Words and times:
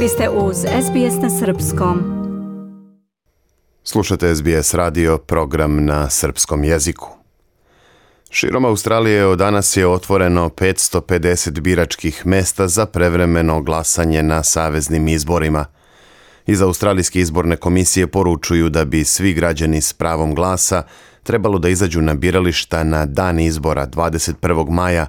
Vi 0.00 0.08
ste 0.08 0.28
uz 0.28 0.56
SBS 0.56 1.22
na 1.22 1.30
Srpskom. 1.30 1.98
Slušate 3.84 4.34
SBS 4.34 4.74
radio, 4.74 5.18
program 5.18 5.84
na 5.84 6.10
srpskom 6.10 6.64
jeziku. 6.64 7.08
Širom 8.30 8.64
Australije 8.64 9.26
od 9.26 9.38
danas 9.38 9.76
je 9.76 9.86
otvoreno 9.86 10.48
550 10.48 11.60
biračkih 11.60 12.26
mesta 12.26 12.68
za 12.68 12.86
prevremeno 12.86 13.62
glasanje 13.62 14.22
na 14.22 14.42
saveznim 14.42 15.08
izborima. 15.08 15.64
Iz 16.46 16.62
Australijske 16.62 17.20
izborne 17.20 17.56
komisije 17.56 18.06
poručuju 18.06 18.68
da 18.68 18.84
bi 18.84 19.04
svi 19.04 19.34
građani 19.34 19.80
s 19.80 19.92
pravom 19.92 20.34
glasa 20.34 20.82
trebalo 21.22 21.58
da 21.58 21.68
izađu 21.68 22.00
na 22.00 22.14
birališta 22.14 22.84
na 22.84 23.06
dan 23.06 23.40
izbora 23.40 23.86
21. 23.86 24.70
maja, 24.70 25.06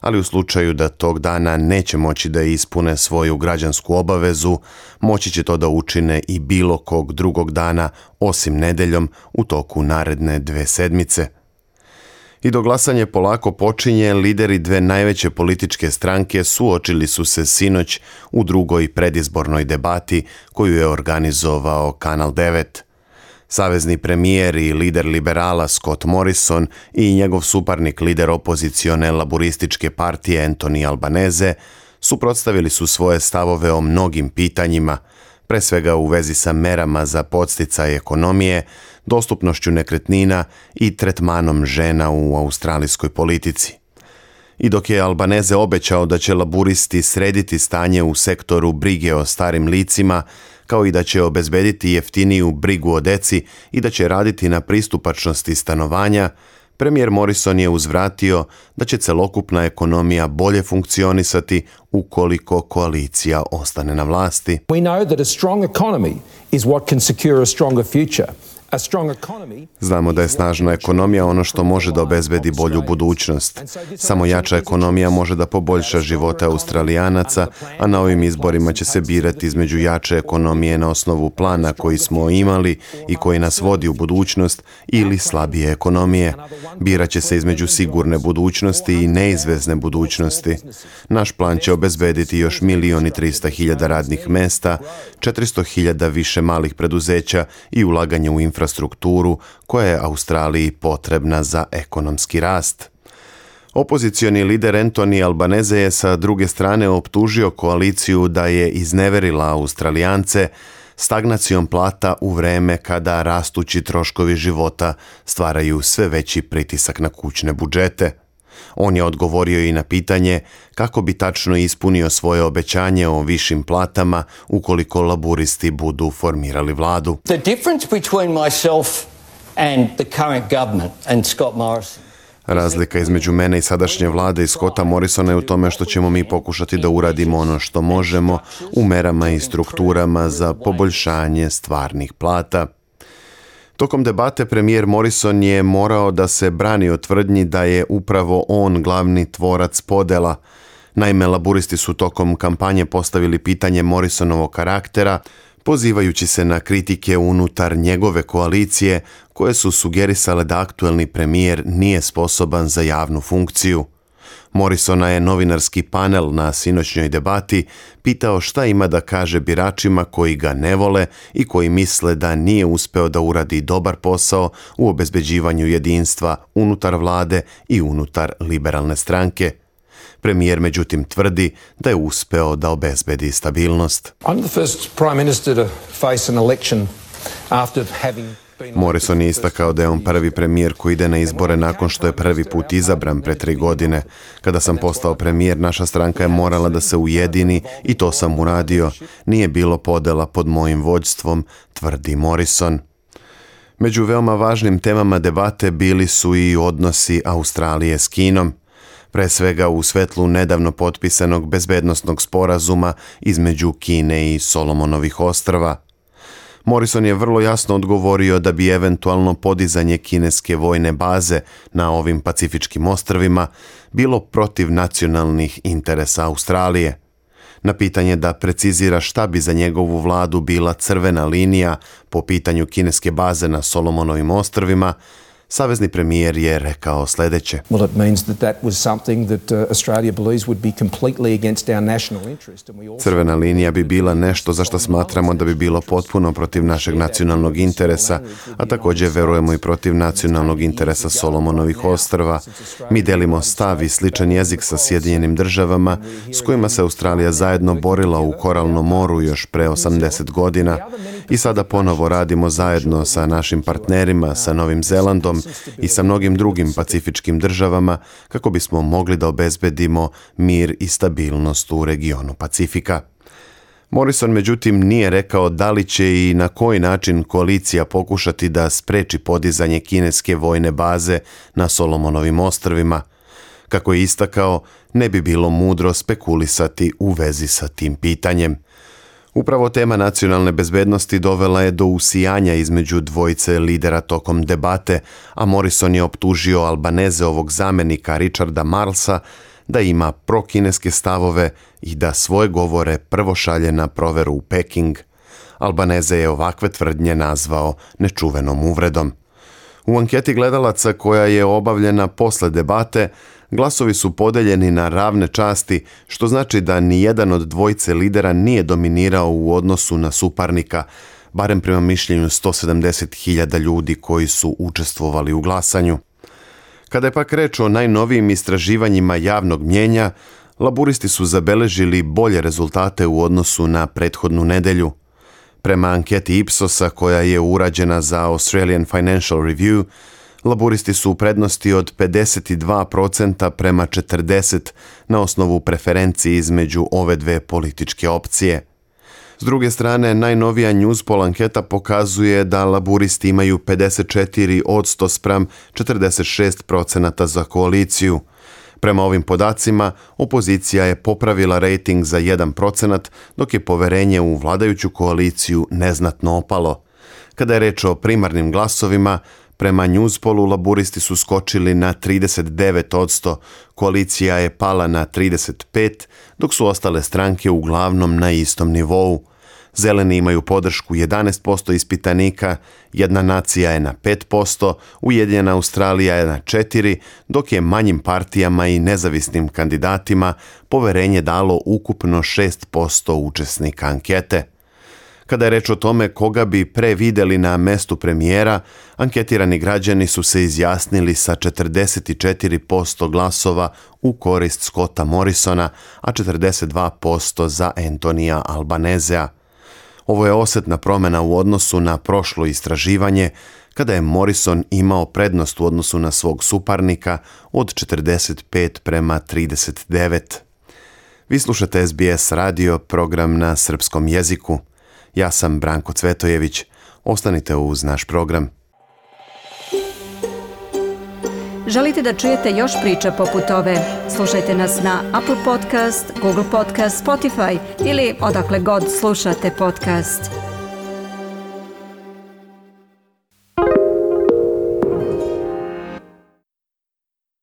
ali 0.00 0.18
u 0.18 0.24
slučaju 0.24 0.74
da 0.74 0.88
tog 0.88 1.18
dana 1.18 1.56
neće 1.56 1.96
moći 1.96 2.28
da 2.28 2.42
ispune 2.42 2.96
svoju 2.96 3.36
građansku 3.36 3.94
obavezu, 3.94 4.58
moći 5.00 5.30
će 5.30 5.42
to 5.42 5.56
da 5.56 5.68
učine 5.68 6.20
i 6.28 6.38
bilo 6.38 6.78
kog 6.78 7.12
drugog 7.12 7.50
dana, 7.50 7.88
osim 8.20 8.56
nedeljom, 8.56 9.08
u 9.32 9.44
toku 9.44 9.82
naredne 9.82 10.38
dve 10.38 10.66
sedmice. 10.66 11.28
I 12.42 12.50
do 12.50 12.62
glasanje 12.62 13.06
polako 13.06 13.52
počinje, 13.52 14.14
lideri 14.14 14.58
dve 14.58 14.80
najveće 14.80 15.30
političke 15.30 15.90
stranke 15.90 16.44
suočili 16.44 17.06
su 17.06 17.24
se 17.24 17.46
sinoć 17.46 18.00
u 18.32 18.44
drugoj 18.44 18.94
predizbornoj 18.94 19.64
debati 19.64 20.26
koju 20.52 20.76
je 20.76 20.86
organizovao 20.86 21.92
Kanal 21.92 22.32
9. 22.32 22.87
Savezni 23.48 23.98
premijer 23.98 24.56
i 24.56 24.72
lider 24.72 25.06
liberala 25.06 25.68
Scott 25.68 26.04
Morrison 26.04 26.66
i 26.92 27.14
njegov 27.14 27.40
suparnik 27.40 28.00
lider 28.00 28.30
opozicione 28.30 29.12
laborističke 29.12 29.90
partije 29.90 30.48
Anthony 30.48 30.88
Albanese 30.88 31.54
suprotstavili 32.00 32.70
su 32.70 32.86
svoje 32.86 33.20
stavove 33.20 33.72
o 33.72 33.80
mnogim 33.80 34.28
pitanjima, 34.28 34.98
pre 35.46 35.60
svega 35.60 35.96
u 35.96 36.06
vezi 36.06 36.34
sa 36.34 36.52
merama 36.52 37.06
za 37.06 37.22
podsticaj 37.22 37.96
ekonomije, 37.96 38.66
dostupnošću 39.06 39.70
nekretnina 39.70 40.44
i 40.74 40.96
tretmanom 40.96 41.66
žena 41.66 42.10
u 42.10 42.36
australijskoj 42.36 43.08
politici. 43.08 43.77
I 44.58 44.68
dok 44.68 44.90
je 44.90 45.00
Albaneze 45.00 45.56
obećao 45.56 46.06
da 46.06 46.18
će 46.18 46.34
laburisti 46.34 47.02
srediti 47.02 47.58
stanje 47.58 48.02
u 48.02 48.14
sektoru 48.14 48.72
brige 48.72 49.14
o 49.14 49.24
starim 49.24 49.66
licima, 49.66 50.22
kao 50.66 50.86
i 50.86 50.92
da 50.92 51.02
će 51.02 51.22
obezbediti 51.22 51.90
jeftiniju 51.90 52.50
brigu 52.52 52.92
o 52.92 53.00
deci 53.00 53.44
i 53.72 53.80
da 53.80 53.90
će 53.90 54.08
raditi 54.08 54.48
na 54.48 54.60
pristupačnosti 54.60 55.54
stanovanja, 55.54 56.30
premijer 56.76 57.10
Morrison 57.10 57.60
je 57.60 57.68
uzvratio 57.68 58.44
da 58.76 58.84
će 58.84 58.98
celokupna 58.98 59.64
ekonomija 59.64 60.28
bolje 60.28 60.62
funkcionisati 60.62 61.66
ukoliko 61.92 62.60
koalicija 62.60 63.42
ostane 63.52 63.94
na 63.94 64.02
vlasti. 64.02 64.58
We 64.68 64.80
know 64.80 65.08
that 65.08 65.20
a 65.20 65.24
strong 65.24 65.64
economy 65.64 66.14
is 66.50 66.64
what 66.64 66.88
can 66.88 67.00
secure 67.00 67.42
a 67.42 67.46
stronger 67.46 67.84
future. 67.84 68.28
Znamo 69.80 70.12
da 70.12 70.22
je 70.22 70.28
snažna 70.28 70.72
ekonomija 70.72 71.26
ono 71.26 71.44
što 71.44 71.64
može 71.64 71.92
da 71.92 72.02
obezbedi 72.02 72.50
bolju 72.50 72.82
budućnost. 72.82 73.62
Samo 73.96 74.26
jača 74.26 74.56
ekonomija 74.56 75.10
može 75.10 75.34
da 75.34 75.46
poboljša 75.46 76.00
živote 76.00 76.44
Australijanaca, 76.44 77.46
a 77.78 77.86
na 77.86 78.00
ovim 78.00 78.22
izborima 78.22 78.72
će 78.72 78.84
se 78.84 79.00
birati 79.00 79.46
između 79.46 79.78
jače 79.78 80.16
ekonomije 80.16 80.78
na 80.78 80.88
osnovu 80.88 81.30
plana 81.30 81.72
koji 81.72 81.98
smo 81.98 82.30
imali 82.30 82.78
i 83.08 83.16
koji 83.16 83.38
nas 83.38 83.60
vodi 83.60 83.88
u 83.88 83.94
budućnost 83.94 84.62
ili 84.86 85.18
slabije 85.18 85.72
ekonomije. 85.72 86.34
Birat 86.80 87.10
će 87.10 87.20
se 87.20 87.36
između 87.36 87.66
sigurne 87.66 88.18
budućnosti 88.18 88.94
i 88.94 89.08
neizvezne 89.08 89.76
budućnosti. 89.76 90.56
Naš 91.08 91.32
plan 91.32 91.58
će 91.58 91.72
obezbediti 91.72 92.38
još 92.38 92.60
milion 92.60 93.06
i 93.06 93.10
trista 93.10 93.48
hiljada 93.48 93.86
radnih 93.86 94.28
mesta, 94.28 94.78
400 95.20 95.64
hiljada 95.64 96.08
više 96.08 96.42
malih 96.42 96.74
preduzeća 96.74 97.44
i 97.70 97.84
ulaganje 97.84 98.30
u 98.30 98.40
infrastrukturu 98.40 98.57
infrastrukturu 98.58 99.38
koja 99.66 99.86
je 99.86 99.98
Australiji 100.02 100.70
potrebna 100.70 101.42
za 101.42 101.64
ekonomski 101.72 102.40
rast. 102.40 102.90
Opozicioni 103.74 104.44
lider 104.44 104.74
Anthony 104.74 105.24
Albanese 105.24 105.78
je 105.78 105.90
sa 105.90 106.16
druge 106.16 106.48
strane 106.48 106.88
optužio 106.88 107.50
koaliciju 107.50 108.28
da 108.28 108.46
je 108.46 108.70
izneverila 108.70 109.48
Australijance 109.48 110.48
stagnacijom 110.96 111.66
plata 111.66 112.14
u 112.20 112.32
vreme 112.34 112.76
kada 112.76 113.22
rastući 113.22 113.82
troškovi 113.82 114.36
života 114.36 114.94
stvaraju 115.24 115.82
sve 115.82 116.08
veći 116.08 116.42
pritisak 116.42 116.98
na 116.98 117.08
kućne 117.08 117.52
budžete. 117.52 118.27
On 118.80 118.96
je 118.96 119.04
odgovorio 119.04 119.64
i 119.64 119.72
na 119.72 119.82
pitanje 119.82 120.40
kako 120.74 121.02
bi 121.02 121.18
tačno 121.18 121.56
ispunio 121.56 122.10
svoje 122.10 122.42
obećanje 122.42 123.08
o 123.08 123.22
višim 123.22 123.62
platama 123.62 124.24
ukoliko 124.48 125.02
laburisti 125.02 125.70
budu 125.70 126.10
formirali 126.10 126.72
vladu. 126.72 127.18
The 127.24 127.36
difference 127.36 127.86
between 127.90 128.32
myself 128.32 128.86
and 129.56 129.88
the 129.96 130.04
current 130.04 130.50
government 130.50 130.92
and 131.06 131.26
Scott 131.26 131.56
Morrison 131.56 132.08
Razlika 132.48 132.98
između 132.98 133.32
mene 133.32 133.58
i 133.58 133.62
sadašnje 133.62 134.08
vlade 134.08 134.42
i 134.42 134.46
Scotta 134.46 134.84
Morrisona 134.84 135.32
je 135.32 135.36
u 135.36 135.42
tome 135.42 135.70
što 135.70 135.84
ćemo 135.84 136.10
mi 136.10 136.24
pokušati 136.24 136.78
da 136.78 136.88
uradimo 136.88 137.38
ono 137.38 137.58
što 137.58 137.82
možemo 137.82 138.38
u 138.72 138.84
merama 138.84 139.30
i 139.30 139.40
strukturama 139.40 140.28
za 140.28 140.54
poboljšanje 140.54 141.50
stvarnih 141.50 142.12
plata. 142.12 142.66
Tokom 143.78 144.04
debate 144.04 144.44
premijer 144.46 144.86
Morrison 144.86 145.42
je 145.42 145.62
morao 145.62 146.10
da 146.10 146.28
se 146.28 146.50
brani 146.50 146.90
od 146.90 147.00
tvrdnji 147.00 147.44
da 147.44 147.62
je 147.64 147.84
upravo 147.88 148.44
on 148.48 148.82
glavni 148.82 149.32
tvorac 149.32 149.80
podela. 149.80 150.36
Naime, 150.94 151.26
laburisti 151.26 151.76
su 151.76 151.94
tokom 151.94 152.36
kampanje 152.36 152.84
postavili 152.84 153.38
pitanje 153.38 153.82
Morrisonovog 153.82 154.50
karaktera, 154.50 155.18
pozivajući 155.62 156.26
se 156.26 156.44
na 156.44 156.60
kritike 156.60 157.18
unutar 157.18 157.76
njegove 157.76 158.22
koalicije 158.22 159.00
koje 159.32 159.54
su 159.54 159.70
sugerisale 159.70 160.44
da 160.44 160.60
aktuelni 160.60 161.06
premijer 161.06 161.62
nije 161.66 162.00
sposoban 162.00 162.68
za 162.68 162.82
javnu 162.82 163.20
funkciju. 163.20 163.84
Morrisona 164.52 165.08
je 165.08 165.20
novinarski 165.20 165.82
panel 165.82 166.34
na 166.34 166.52
sinoćnjoj 166.52 167.08
debati 167.08 167.66
pitao 168.02 168.40
šta 168.40 168.64
ima 168.64 168.86
da 168.86 169.00
kaže 169.00 169.40
biračima 169.40 170.04
koji 170.04 170.36
ga 170.36 170.54
ne 170.54 170.76
vole 170.76 171.06
i 171.32 171.44
koji 171.44 171.68
misle 171.68 172.14
da 172.14 172.34
nije 172.34 172.64
uspeo 172.66 173.08
da 173.08 173.20
uradi 173.20 173.60
dobar 173.60 173.96
posao 173.96 174.50
u 174.78 174.88
obezbeđivanju 174.88 175.66
jedinstva 175.66 176.36
unutar 176.54 176.94
vlade 176.94 177.40
i 177.68 177.80
unutar 177.80 178.32
liberalne 178.40 178.96
stranke. 178.96 179.52
Premijer 180.20 180.60
međutim 180.60 181.04
tvrdi 181.04 181.54
da 181.78 181.90
je 181.90 181.96
uspeo 181.96 182.56
da 182.56 182.70
obezbedi 182.70 183.32
stabilnost. 183.32 184.14
I'm 184.20 184.40
the 184.40 184.60
first 184.60 184.88
prime 184.96 185.14
minister 185.14 185.56
to 185.56 185.68
face 185.92 186.32
an 186.32 186.38
election 186.38 186.88
after 187.50 187.84
having 188.02 188.47
Morrison 188.74 189.22
je 189.22 189.28
istakao 189.28 189.72
da 189.72 189.82
je 189.82 189.88
on 189.88 190.00
prvi 190.00 190.30
premijer 190.30 190.74
koji 190.74 190.92
ide 190.92 191.08
na 191.08 191.18
izbore 191.18 191.56
nakon 191.56 191.88
što 191.88 192.06
je 192.06 192.12
prvi 192.12 192.44
put 192.44 192.72
izabran 192.72 193.20
pre 193.20 193.34
tri 193.34 193.54
godine. 193.54 194.02
Kada 194.40 194.60
sam 194.60 194.76
postao 194.76 195.14
premijer, 195.14 195.58
naša 195.58 195.86
stranka 195.86 196.24
je 196.24 196.28
morala 196.28 196.68
da 196.68 196.80
se 196.80 196.96
ujedini 196.96 197.62
i 197.84 197.94
to 197.94 198.12
sam 198.12 198.38
uradio. 198.38 198.90
Nije 199.26 199.48
bilo 199.48 199.78
podela 199.78 200.26
pod 200.26 200.46
mojim 200.46 200.82
vođstvom, 200.82 201.46
tvrdi 201.72 202.16
Morrison. 202.16 202.78
Među 203.78 204.04
veoma 204.04 204.34
važnim 204.34 204.78
temama 204.78 205.18
debate 205.18 205.70
bili 205.70 206.06
su 206.06 206.36
i 206.36 206.56
odnosi 206.56 207.22
Australije 207.24 207.98
s 207.98 208.08
Kinom 208.08 208.52
pre 209.10 209.28
svega 209.28 209.68
u 209.68 209.82
svetlu 209.82 210.28
nedavno 210.28 210.72
potpisanog 210.72 211.48
bezbednostnog 211.48 212.22
sporazuma 212.22 212.92
između 213.20 213.72
Kine 213.72 214.34
i 214.34 214.38
Solomonovih 214.38 215.20
ostrava. 215.20 215.87
Morrison 216.64 217.06
je 217.06 217.14
vrlo 217.14 217.40
jasno 217.40 217.74
odgovorio 217.74 218.38
da 218.38 218.52
bi 218.52 218.68
eventualno 218.68 219.34
podizanje 219.34 219.98
kineske 219.98 220.56
vojne 220.56 220.92
baze 220.92 221.40
na 221.72 221.90
ovim 221.90 222.20
pacifičkim 222.20 222.86
ostrvima 222.86 223.46
bilo 223.92 224.20
protiv 224.20 224.72
nacionalnih 224.72 225.60
interesa 225.64 226.24
Australije. 226.24 227.00
Na 227.62 227.74
pitanje 227.74 228.16
da 228.16 228.32
precizira 228.32 229.00
šta 229.00 229.26
bi 229.26 229.40
za 229.40 229.52
njegovu 229.52 229.98
vladu 229.98 230.40
bila 230.40 230.72
crvena 230.72 231.24
linija 231.24 231.76
po 232.10 232.22
pitanju 232.22 232.66
kineske 232.66 233.10
baze 233.10 233.48
na 233.48 233.62
Solomonovim 233.62 234.30
ostrvima, 234.30 234.94
Savezni 235.50 235.88
premijer 235.88 236.36
je 236.36 236.58
rekao 236.58 237.06
sledeće. 237.06 237.60
Uh. 237.70 237.80
Crvena 243.00 243.34
linija 243.34 243.70
bi 243.70 243.84
bila 243.84 244.14
nešto 244.14 244.52
za 244.52 244.64
što 244.64 244.78
smatramo 244.78 245.34
da 245.34 245.44
bi 245.44 245.54
bilo 245.54 245.80
potpuno 245.80 246.32
protiv 246.32 246.64
našeg 246.64 246.96
nacionalnog 246.96 247.56
interesa, 247.56 248.20
a 248.56 248.66
također 248.66 249.10
verujemo 249.14 249.52
i 249.52 249.58
protiv 249.58 249.94
nacionalnog 249.94 250.60
interesa 250.60 251.08
Solomonovih 251.08 251.84
ostrva. 251.84 252.40
Mi 252.90 253.02
delimo 253.02 253.42
stav 253.42 253.82
i 253.82 253.88
sličan 253.88 254.32
jezik 254.32 254.62
sa 254.62 254.76
Sjedinjenim 254.78 255.34
državama 255.34 255.98
s 256.32 256.40
kojima 256.40 256.68
se 256.68 256.82
Australija 256.82 257.32
zajedno 257.32 257.74
borila 257.74 258.20
u 258.20 258.32
Koralnom 258.40 258.88
moru 258.88 259.22
još 259.22 259.46
pre 259.46 259.68
80 259.68 260.30
godina 260.30 260.78
i 261.30 261.36
sada 261.36 261.64
ponovo 261.64 262.08
radimo 262.08 262.50
zajedno 262.50 263.04
sa 263.04 263.26
našim 263.26 263.62
partnerima, 263.62 264.34
sa 264.34 264.52
Novim 264.52 264.82
Zelandom, 264.82 265.37
i 265.78 265.88
sa 265.88 266.02
mnogim 266.02 266.36
drugim 266.36 266.72
pacifičkim 266.72 267.38
državama 267.38 267.98
kako 268.28 268.50
bismo 268.50 268.82
mogli 268.82 269.16
da 269.16 269.28
obezbedimo 269.28 270.10
mir 270.36 270.76
i 270.80 270.88
stabilnost 270.88 271.72
u 271.72 271.84
regionu 271.84 272.34
Pacifika. 272.34 273.00
Morrison 273.90 274.30
međutim 274.30 274.80
nije 274.80 275.10
rekao 275.10 275.48
da 275.48 275.70
li 275.70 275.84
će 275.84 276.28
i 276.28 276.34
na 276.34 276.48
koji 276.48 276.80
način 276.80 277.24
koalicija 277.24 277.84
pokušati 277.84 278.48
da 278.48 278.70
spreči 278.70 279.18
podizanje 279.18 279.80
kineske 279.80 280.36
vojne 280.36 280.72
baze 280.72 281.18
na 281.54 281.68
Solomonovim 281.68 282.40
ostrvima. 282.40 283.02
Kako 283.68 283.92
je 283.92 284.02
istakao, 284.02 284.62
ne 284.92 285.08
bi 285.08 285.22
bilo 285.22 285.50
mudro 285.50 285.94
spekulisati 285.94 286.92
u 286.98 287.12
vezi 287.12 287.46
sa 287.46 287.68
tim 287.68 287.96
pitanjem. 287.96 288.56
Upravo 289.38 289.68
tema 289.68 289.96
nacionalne 289.96 290.52
bezbednosti 290.52 291.18
dovela 291.18 291.62
je 291.62 291.70
do 291.70 291.84
usijanja 291.84 292.54
između 292.54 293.00
dvojice 293.00 293.58
lidera 293.58 294.00
tokom 294.00 294.42
debate, 294.42 295.00
a 295.34 295.44
Morrison 295.44 295.94
je 295.94 296.02
optužio 296.02 296.60
Albaneze 296.60 297.26
ovog 297.26 297.52
zamenika 297.52 298.16
Richarda 298.16 298.64
Marlsa 298.64 299.20
da 299.68 299.80
ima 299.80 300.12
prokineske 300.12 300.90
stavove 300.90 301.50
i 301.82 301.94
da 301.94 302.14
svoje 302.14 302.48
govore 302.48 302.98
prvo 302.98 303.34
šalje 303.34 303.72
na 303.72 303.86
proveru 303.86 304.32
u 304.32 304.40
Peking. 304.40 304.98
Albaneze 305.58 306.16
je 306.16 306.28
ovakve 306.28 306.68
tvrdnje 306.68 307.14
nazvao 307.14 307.74
nečuvenom 307.98 308.64
uvredom. 308.64 309.12
U 309.86 309.98
anketi 309.98 310.34
gledalaca 310.34 310.92
koja 310.92 311.24
je 311.24 311.44
obavljena 311.44 312.06
posle 312.06 312.50
debate, 312.50 313.08
glasovi 313.50 313.94
su 313.94 314.10
podeljeni 314.10 314.70
na 314.70 314.88
ravne 314.88 315.28
časti, 315.28 315.84
što 316.08 316.26
znači 316.26 316.60
da 316.60 316.80
ni 316.80 317.02
jedan 317.02 317.32
od 317.32 317.48
dvojice 317.48 317.94
lidera 317.94 318.32
nije 318.32 318.62
dominirao 318.62 319.30
u 319.30 319.54
odnosu 319.54 319.98
na 319.98 320.10
suparnika, 320.10 320.84
barem 321.32 321.60
prema 321.60 321.80
mišljenju 321.80 322.26
170.000 322.26 323.58
ljudi 323.58 323.94
koji 323.94 324.26
su 324.26 324.56
učestvovali 324.58 325.32
u 325.32 325.40
glasanju. 325.40 325.98
Kada 326.88 327.06
je 327.06 327.12
pak 327.12 327.32
reč 327.32 327.60
o 327.60 327.68
najnovijim 327.68 328.30
istraživanjima 328.30 329.16
javnog 329.16 329.62
mjenja, 329.62 330.10
laburisti 330.58 331.08
su 331.08 331.24
zabeležili 331.24 332.02
bolje 332.02 332.40
rezultate 332.40 333.06
u 333.06 333.22
odnosu 333.22 333.66
na 333.66 333.86
prethodnu 333.86 334.44
nedelju. 334.44 334.92
Prema 335.62 335.88
anketi 335.88 336.38
Ipsosa 336.38 336.90
koja 336.90 337.20
je 337.20 337.40
urađena 337.40 338.00
za 338.00 338.24
Australian 338.24 338.84
Financial 338.84 339.40
Review, 339.40 339.84
laburisti 340.44 340.94
su 340.94 341.10
u 341.10 341.14
prednosti 341.14 341.72
od 341.72 341.92
52% 341.96 343.50
prema 343.50 343.86
40% 343.86 344.70
na 345.08 345.20
osnovu 345.20 345.60
preferenciji 345.60 346.36
između 346.36 346.86
ove 346.92 347.16
dve 347.16 347.40
političke 347.40 348.08
opcije. 348.08 348.66
S 349.40 349.44
druge 349.44 349.70
strane, 349.70 350.14
najnovija 350.14 350.72
Newspol 350.72 351.24
anketa 351.24 351.62
pokazuje 351.62 352.44
da 352.44 352.64
laburisti 352.64 353.28
imaju 353.28 353.58
54 353.58 354.62
od 354.66 354.84
100 354.84 355.08
spram 355.08 355.46
46% 355.74 357.26
za 357.26 357.44
koaliciju. 357.44 358.20
Prema 358.80 359.02
ovim 359.02 359.22
podacima, 359.22 359.92
opozicija 360.16 360.84
je 360.84 360.94
popravila 360.94 361.58
rating 361.58 362.04
za 362.04 362.20
1%, 362.20 362.98
dok 363.36 363.54
je 363.54 363.60
poverenje 363.60 364.20
u 364.20 364.36
vladajuću 364.36 364.90
koaliciju 364.90 365.66
neznatno 365.70 366.36
opalo. 366.36 366.82
Kada 367.34 367.54
je 367.54 367.60
reč 367.60 367.84
o 367.84 367.94
primarnim 367.94 368.52
glasovima, 368.52 369.18
prema 369.58 369.86
Newspolu 369.86 370.50
laburisti 370.50 371.00
su 371.00 371.16
skočili 371.16 371.74
na 371.74 371.94
39%, 371.94 373.36
koalicija 373.74 374.36
je 374.38 374.50
pala 374.50 374.86
na 374.86 375.06
35%, 375.06 376.06
dok 376.38 376.54
su 376.54 376.66
ostale 376.66 377.02
stranke 377.02 377.50
uglavnom 377.50 378.16
na 378.16 378.30
istom 378.30 378.70
nivou. 378.70 379.24
Zeleni 379.74 380.16
imaju 380.16 380.42
podršku 380.42 380.94
11% 380.94 381.74
ispitanika, 381.74 382.56
jedna 382.92 383.22
nacija 383.22 383.70
je 383.70 383.80
na 383.80 383.94
5%, 384.02 384.74
Ujedinjena 385.00 385.54
Australija 385.54 386.14
je 386.14 386.26
na 386.26 386.40
4%, 386.40 386.96
dok 387.28 387.52
je 387.52 387.60
manjim 387.60 387.98
partijama 387.98 388.66
i 388.66 388.78
nezavisnim 388.78 389.48
kandidatima 389.48 390.34
poverenje 390.68 391.20
dalo 391.20 391.60
ukupno 391.66 392.18
6% 392.18 393.12
učesnika 393.12 393.86
ankete. 393.86 394.57
Kada 395.28 395.44
je 395.44 395.50
reč 395.50 395.70
o 395.70 395.74
tome 395.76 396.08
koga 396.08 396.44
bi 396.44 396.64
pre 396.64 396.94
videli 396.94 397.38
na 397.38 397.56
mestu 397.56 397.96
premijera, 397.96 398.60
anketirani 398.96 399.58
građani 399.58 400.06
su 400.06 400.22
se 400.22 400.42
izjasnili 400.42 401.14
sa 401.14 401.36
44% 401.36 403.10
glasova 403.10 403.72
u 404.02 404.12
korist 404.12 404.62
Scotta 404.62 405.04
Morrisona, 405.04 405.70
a 406.00 406.12
42% 406.12 407.46
za 407.48 407.72
Antonija 407.76 408.42
Albanezea. 408.46 409.28
Ovo 410.06 410.26
je 410.26 410.32
osetna 410.32 410.76
promjena 410.76 411.20
u 411.20 411.36
odnosu 411.36 411.80
na 411.80 411.98
prošlo 411.98 412.46
istraživanje, 412.46 413.30
kada 413.74 413.94
je 413.94 414.00
Morrison 414.00 414.64
imao 414.70 415.06
prednost 415.06 415.60
u 415.60 415.64
odnosu 415.64 415.98
na 415.98 416.10
svog 416.10 416.44
suparnika 416.44 417.18
od 417.52 417.74
45 417.74 418.78
prema 418.78 419.20
39. 419.20 420.20
Vi 421.28 421.38
slušate 421.38 421.86
SBS 421.86 422.32
radio, 422.32 422.78
program 422.78 423.38
na 423.38 423.56
srpskom 423.56 424.08
jeziku. 424.08 424.58
Ja 425.18 425.30
sam 425.30 425.60
Branko 425.60 425.92
Cvetojević. 425.92 426.64
Ostanite 427.04 427.56
uz 427.56 427.84
naš 427.84 428.04
program. 428.04 428.50
Želite 431.66 432.02
da 432.02 432.12
čujete 432.14 432.50
još 432.50 432.72
priča 432.82 433.12
poput 433.12 433.50
ove? 433.50 433.76
Slušajte 434.16 434.54
nas 434.54 434.82
na 434.82 435.02
Apple 435.12 435.36
Podcast, 435.44 436.12
Google 436.22 436.44
Podcast, 436.50 437.04
Spotify 437.04 437.58
ili 437.86 438.16
odakle 438.20 438.58
god 438.58 438.84
slušate 439.00 439.50
podcast. 439.58 440.47